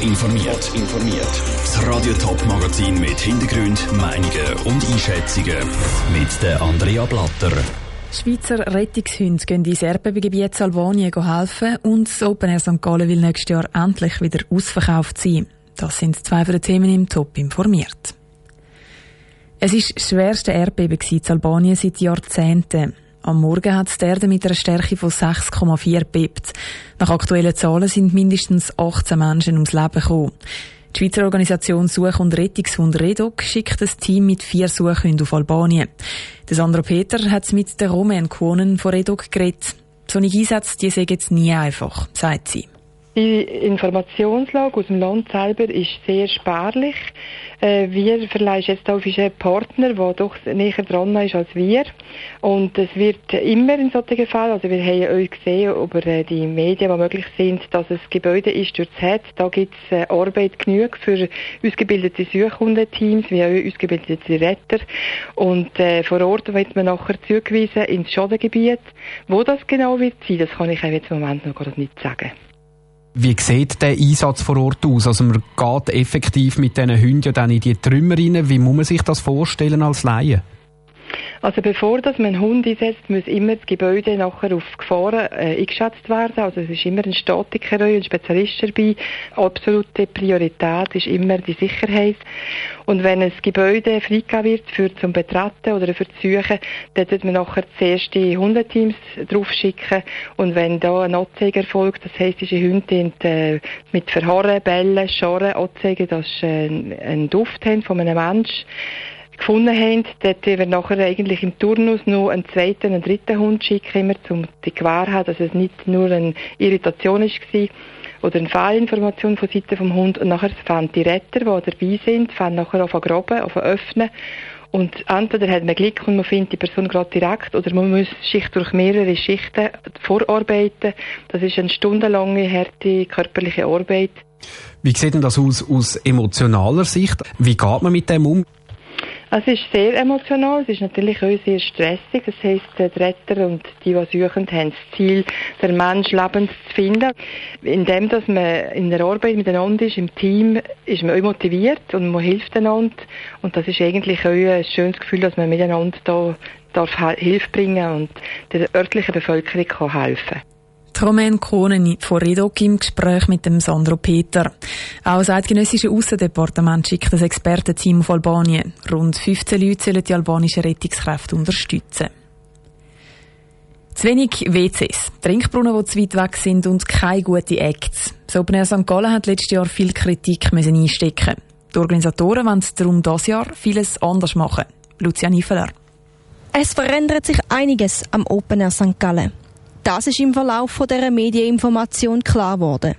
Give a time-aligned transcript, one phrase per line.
[0.00, 0.70] Informiert.
[0.74, 1.42] informiert.
[1.62, 5.68] Das Radio Top Magazin mit Hintergrund, Meinungen und Einschätzungen
[6.12, 7.52] mit der Andrea Blatter.
[8.12, 12.82] Schweizer Rettungshunde gehen ins Erdbebengebiet Albanien helfen und das Open Air St.
[12.82, 15.46] Gallen will nächstes Jahr endlich wieder ausverkauft sein.
[15.76, 18.14] Das sind zwei von den Themen im Top informiert.
[19.58, 22.94] Es ist das schwerste Erdbeben in Albanien seit Jahrzehnten.
[23.26, 26.52] Am Morgen hat die Erde mit einer Stärke von 6,4 bebt.
[27.00, 30.30] Nach aktuellen Zahlen sind mindestens 18 Menschen ums Leben gekommen.
[30.94, 35.88] Die Schweizer Organisation Such- und Rettungshund REDOC schickt ein Team mit vier Suchhunden auf Albanien.
[36.48, 39.74] Der Sandro Peter hat mit der Roman Kuonen von REDOC geredet.
[40.08, 42.68] Solche Einsätze, die sind jetzt nie einfach, sagt sie.
[43.16, 46.96] Die Informationslage aus dem Land selber ist sehr spärlich.
[47.62, 51.84] Äh, wir verleihen jetzt auf einen Partner, der doch näher dran ist als wir.
[52.42, 56.46] Und es wird immer in solchen Fällen, also wir haben euch gesehen über äh, die
[56.46, 59.22] Medien, die möglich sind, dass es Gebäude ist durch das hat.
[59.36, 61.26] Da gibt es äh, Arbeit genug für
[61.64, 64.84] ausgebildete Suchhundeteams, wie auch ausgebildete Retter.
[65.36, 65.70] Und
[66.04, 68.80] vor Ort wird man nachher zugewiesen ins Schadengebiet.
[69.26, 72.32] Wo das genau wird sein, das kann ich jetzt im Moment noch gar nicht sagen.
[73.18, 75.06] Wie sieht der Einsatz vor Ort aus?
[75.06, 78.46] Also man geht effektiv mit diesen Hunden ja dann in die Trümmer rein.
[78.50, 80.42] Wie muss man sich das vorstellen als Laie?
[81.42, 85.56] Also bevor dass man einen Hund einsetzt, muss immer das Gebäude nachher auf Gefahren äh,
[85.58, 86.38] eingeschätzt werden.
[86.38, 88.96] Also es ist immer ein Statiker, ein Spezialist dabei.
[89.34, 92.16] Absolute Priorität ist immer die Sicherheit.
[92.86, 96.58] Und wenn ein Gebäude freigegeben wird für zum Betreten oder für das Suchen,
[96.94, 98.94] dann wird man nachher zuerst die Hundeteams
[99.28, 100.02] drauf schicken.
[100.36, 103.60] Und wenn da ein Anzeige erfolgt, das heisst, diese Hunde äh,
[103.92, 108.64] mit Verharren, Bellen, Scharren anzeigen, dass sie äh, einen Duft haben von einem Menschen,
[109.36, 113.98] gefunden haben, dort wir nachher eigentlich im Turnus noch einen zweiten, einen dritten Hund schicken,
[113.98, 117.68] immer um die Gewähr haben, dass es nicht nur eine Irritation war
[118.22, 122.32] oder eine Fehlinformation von Seiten vom Hund und nachher fangen die Retter, die dabei sind,
[122.32, 124.10] fangen nachher auf graben, auf öffnen
[124.70, 128.08] und entweder hat man Glück und man findet die Person gerade direkt oder man muss
[128.30, 129.70] sich durch mehrere Schichten
[130.02, 130.92] vorarbeiten.
[131.28, 134.10] Das ist eine stundenlange, harte körperliche Arbeit.
[134.82, 137.22] Wie sieht denn das aus aus emotionaler Sicht?
[137.38, 138.44] Wie geht man mit dem um?
[139.28, 142.22] Es ist sehr emotional, es ist natürlich auch sehr stressig.
[142.24, 145.24] Das heisst, die Retter und die, die suchen, haben das Ziel,
[145.60, 147.10] den Mensch lebend zu finden.
[147.62, 152.08] Indem dass man in der Arbeit miteinander ist, im Team, ist man auch motiviert und
[152.08, 152.94] man hilft einander.
[153.42, 156.36] Und das ist eigentlich auch ein schönes Gefühl, dass man miteinander da
[156.72, 158.10] darf Hilfe bringen und
[158.52, 160.55] der örtlichen Bevölkerung kann helfen kann.
[161.02, 164.52] Romain Kohnen von Redok im Gespräch mit dem Sandro Peter.
[165.04, 168.72] Auch das eidgenössische Aussendepartement schickt das Expertenteam auf Albanien.
[168.90, 172.08] Rund 15 Leute sollen die albanischen Rettungskräfte unterstützen.
[173.94, 178.14] Zu wenig WCs, Trinkbrunnen, die zu weit weg sind und keine guten Acts.
[178.26, 178.86] Das Open Air St.
[178.86, 181.36] Gallen hat letztes Jahr viel Kritik müssen einstecken.
[181.74, 184.64] Die Organisatoren wollen darum dieses Jahr vieles anders machen.
[184.98, 185.68] Lucian Ifeler.
[186.52, 188.98] Es verändert sich einiges am Open Air St.
[188.98, 189.32] Gallen.
[189.86, 192.96] Das ist im Verlauf dieser Medieninformation klar geworden.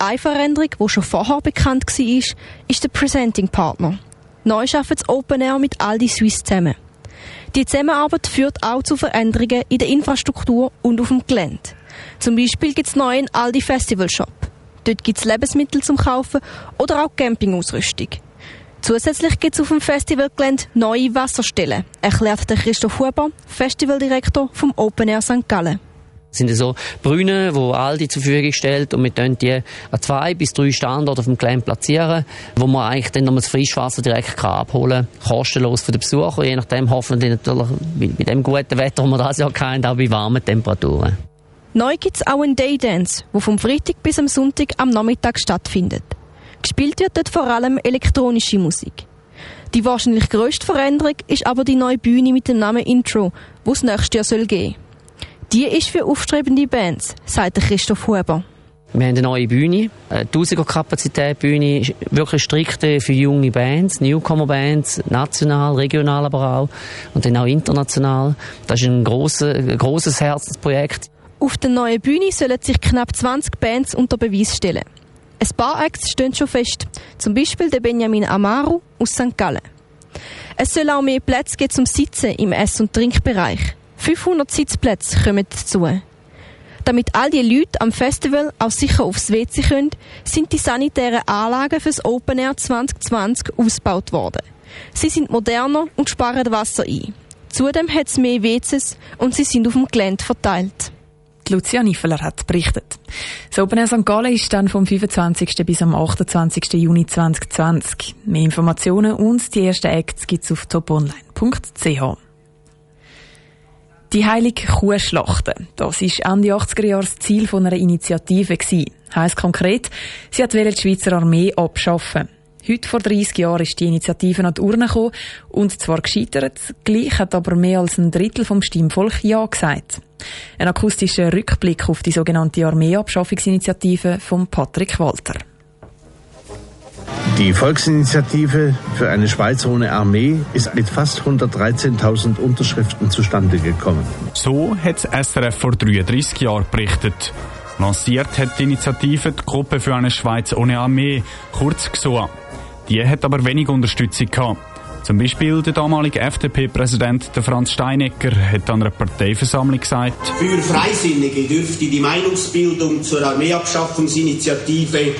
[0.00, 3.96] Eine Veränderung, die schon vorher bekannt war, ist der Presenting Partner.
[4.42, 6.74] Neu arbeitet das Open Air mit Aldi Swiss zusammen.
[7.54, 11.60] Die Zusammenarbeit führt auch zu Veränderungen in der Infrastruktur und auf dem Gelände.
[12.18, 14.32] Zum Beispiel gibt es neu einen Aldi Festival Shop.
[14.82, 16.40] Dort gibt es Lebensmittel zum Kaufen
[16.76, 18.08] oder auch Campingausrüstung.
[18.80, 25.06] Zusätzlich gibt es auf dem Festivalgelände neue Wasserstellen, erklärt der Christoph Huber, Festivaldirektor vom Open
[25.06, 25.46] Air St.
[25.46, 25.78] Gallen.
[26.30, 30.52] Sind so Brünnen, die Aldi zur Verfügung stellt und wir können die an zwei bis
[30.52, 32.24] drei Standorte auf dem Gelände platzieren,
[32.56, 36.44] wo man eigentlich dann noch das Frischwasser direkt kann abholen kann, kostenlos für den Besucher,
[36.44, 37.68] je nachdem hoffentlich natürlich
[37.98, 41.18] bei dem guten Wetter, das wir das Jahr haben, auch bei warmen Temperaturen.
[41.72, 46.02] Neu gibt es auch einen Daydance, der vom Freitag bis am Sonntag am Nachmittag stattfindet.
[46.62, 49.06] Gespielt wird dort vor allem elektronische Musik.
[49.74, 53.32] Die wahrscheinlich grösste Veränderung ist aber die neue Bühne mit dem Namen Intro,
[53.64, 54.89] die es nächstes Jahr geben soll.
[55.52, 58.44] Die ist für aufstrebende Bands, sagt Christoph Huber.
[58.92, 61.82] Wir haben eine neue Bühne, eine 1000er Kapazität Bühne,
[62.12, 66.68] wirklich strikt für junge Bands, Newcomer-Bands, national, regional aber auch
[67.14, 68.36] und dann auch international.
[68.68, 71.10] Das ist ein grosses, grosses Herzensprojekt.
[71.40, 74.84] Auf der neuen Bühne sollen sich knapp 20 Bands unter Beweis stellen.
[75.40, 76.86] Ein paar Acts stehen schon fest,
[77.18, 79.36] zum Beispiel der Benjamin Amaru aus St.
[79.36, 79.62] Gallen.
[80.56, 83.74] Es soll auch mehr Plätze geben zum Sitzen im Ess- und Trinkbereich.
[84.00, 85.86] 500 Sitzplätze kommen dazu.
[86.84, 89.90] Damit all die Leute am Festival auch sicher aufs WC können,
[90.24, 94.42] sind die sanitären Anlagen fürs Open Air 2020 ausgebaut worden.
[94.94, 97.12] Sie sind moderner und sparen Wasser ein.
[97.50, 100.92] Zudem hat es mehr WCs und sie sind auf dem Gelände verteilt.
[101.50, 102.98] Lucia Niffeler hat berichtet.
[103.50, 104.06] Das Open Air St.
[104.06, 105.66] Gallen ist dann vom 25.
[105.66, 106.72] bis am 28.
[106.74, 108.14] Juni 2020.
[108.24, 112.29] Mehr Informationen und die ersten Acts gibt's auf toponline.ch.
[114.12, 115.68] Die heilige Kuhschlachten.
[115.76, 118.58] Das ist Ende 80er Jahre das Ziel von einer Initiative.
[119.14, 119.88] Heißt konkret,
[120.32, 122.28] sie hat die Schweizer Armee abschaffen.
[122.68, 125.12] Heute vor 30 Jahren ist die Initiative an die Urne gekommen
[125.48, 126.58] und zwar gescheitert.
[126.82, 130.00] Gleich hat aber mehr als ein Drittel vom Stimmvolk Ja gesagt.
[130.58, 135.34] Ein akustischer Rückblick auf die sogenannte Armeeabschaffungsinitiative von Patrick Walter.
[137.38, 144.04] Die Volksinitiative für eine Schweiz ohne Armee ist mit fast 113.000 Unterschriften zustande gekommen.
[144.34, 147.32] So hat das SRF vor 33 Jahren berichtet.
[147.78, 151.22] Lanciert hat die Initiative die Gruppe für eine Schweiz ohne Armee,
[151.52, 152.28] kurz GSOA.
[152.90, 154.60] Die hat aber wenig Unterstützung gehabt.
[155.02, 161.86] Zum Beispiel der damalige FDP-Präsident Franz Steinecker hat an einer Parteiversammlung gesagt, Für Freisinnige dürfte
[161.86, 165.14] die Meinungsbildung zur Armeeabschaffungsinitiative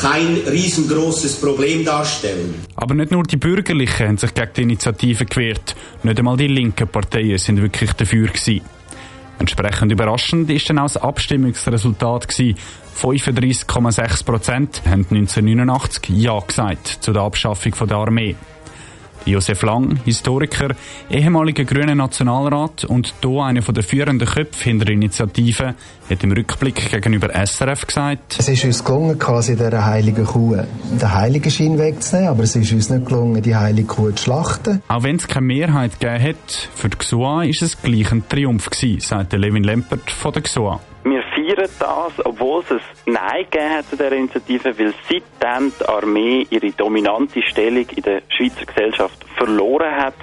[0.00, 2.54] kein riesengroßes Problem darstellen.
[2.76, 5.74] Aber nicht nur die Bürgerlichen haben sich gegen die Initiative gewehrt.
[6.02, 8.60] Nicht einmal die linken Parteien sind wirklich dafür gewesen.
[9.38, 12.56] Entsprechend überraschend ist dann auch das Abstimmungsresultat gewesen.
[13.00, 18.34] 35,6 Prozent haben 1989 Ja gesagt zu der Abschaffung der Armee.
[19.28, 20.74] Josef Lang, Historiker,
[21.10, 25.74] ehemaliger grüner Nationalrat und hier einer der führenden Köpfe hinter der Initiative,
[26.10, 31.14] hat im Rückblick gegenüber SRF gesagt, Es ist uns gelungen, quasi dieser heiligen Kuh den
[31.14, 34.82] Heiligenschein wegzunehmen, aber es ist uns nicht gelungen, die heilige Kuh zu schlachten.
[34.88, 38.70] Auch wenn es keine Mehrheit gegeben hat, für die GSOA ist es gleich ein Triumph
[38.70, 40.80] gewesen, sagt Levin Lempert von der GSOA.
[41.04, 45.88] Wir feiern das, obwohl es ein Nein gegeben hat zu dieser Initiative, weil seitdem die
[45.88, 50.14] Armee ihre dominante Stellung in der Schweizer Gesellschaft verloren hat.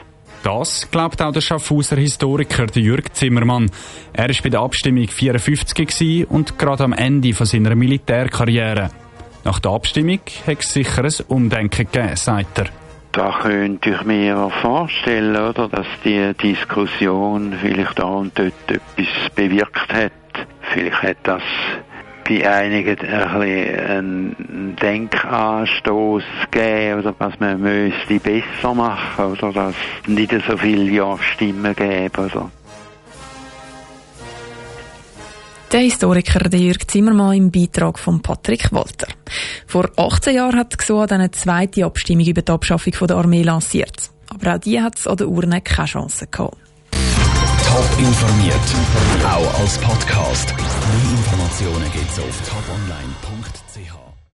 [0.44, 3.72] Das glaubt auch der Schaffhauser Historiker Jürg Zimmermann.
[4.14, 8.92] Er war bei der Abstimmung 54 und gerade am Ende von seiner Militärkarriere.
[9.44, 12.66] Nach der Abstimmung hat es sicher ein Umdenken gegeben, sagt er.
[13.12, 19.94] Da könnte ich mir vorstellen, oder, dass die Diskussion vielleicht da und dort etwas bewirkt
[19.94, 20.12] hat.
[20.76, 21.42] Vielleicht hat das
[22.28, 29.76] bei einigen ein einen Denkanstoß gegeben, oder was man müsste besser machen, oder dass
[30.06, 32.52] nicht so viele Ja-Stimmen geben, oder.
[35.72, 39.08] Der Historiker Jürg Zimmermann im Beitrag von Patrick Walter.
[39.66, 44.12] Vor 18 Jahren hat dann eine zweite Abstimmung über die Abschaffung der Armee lanciert.
[44.30, 46.65] Aber auch die hat es an der Urne keine Chance gehabt.
[47.76, 48.56] Top informiert,
[49.26, 50.56] auch als Podcast.
[50.56, 53.65] Mehr Informationen gibt's auf toponline.ch.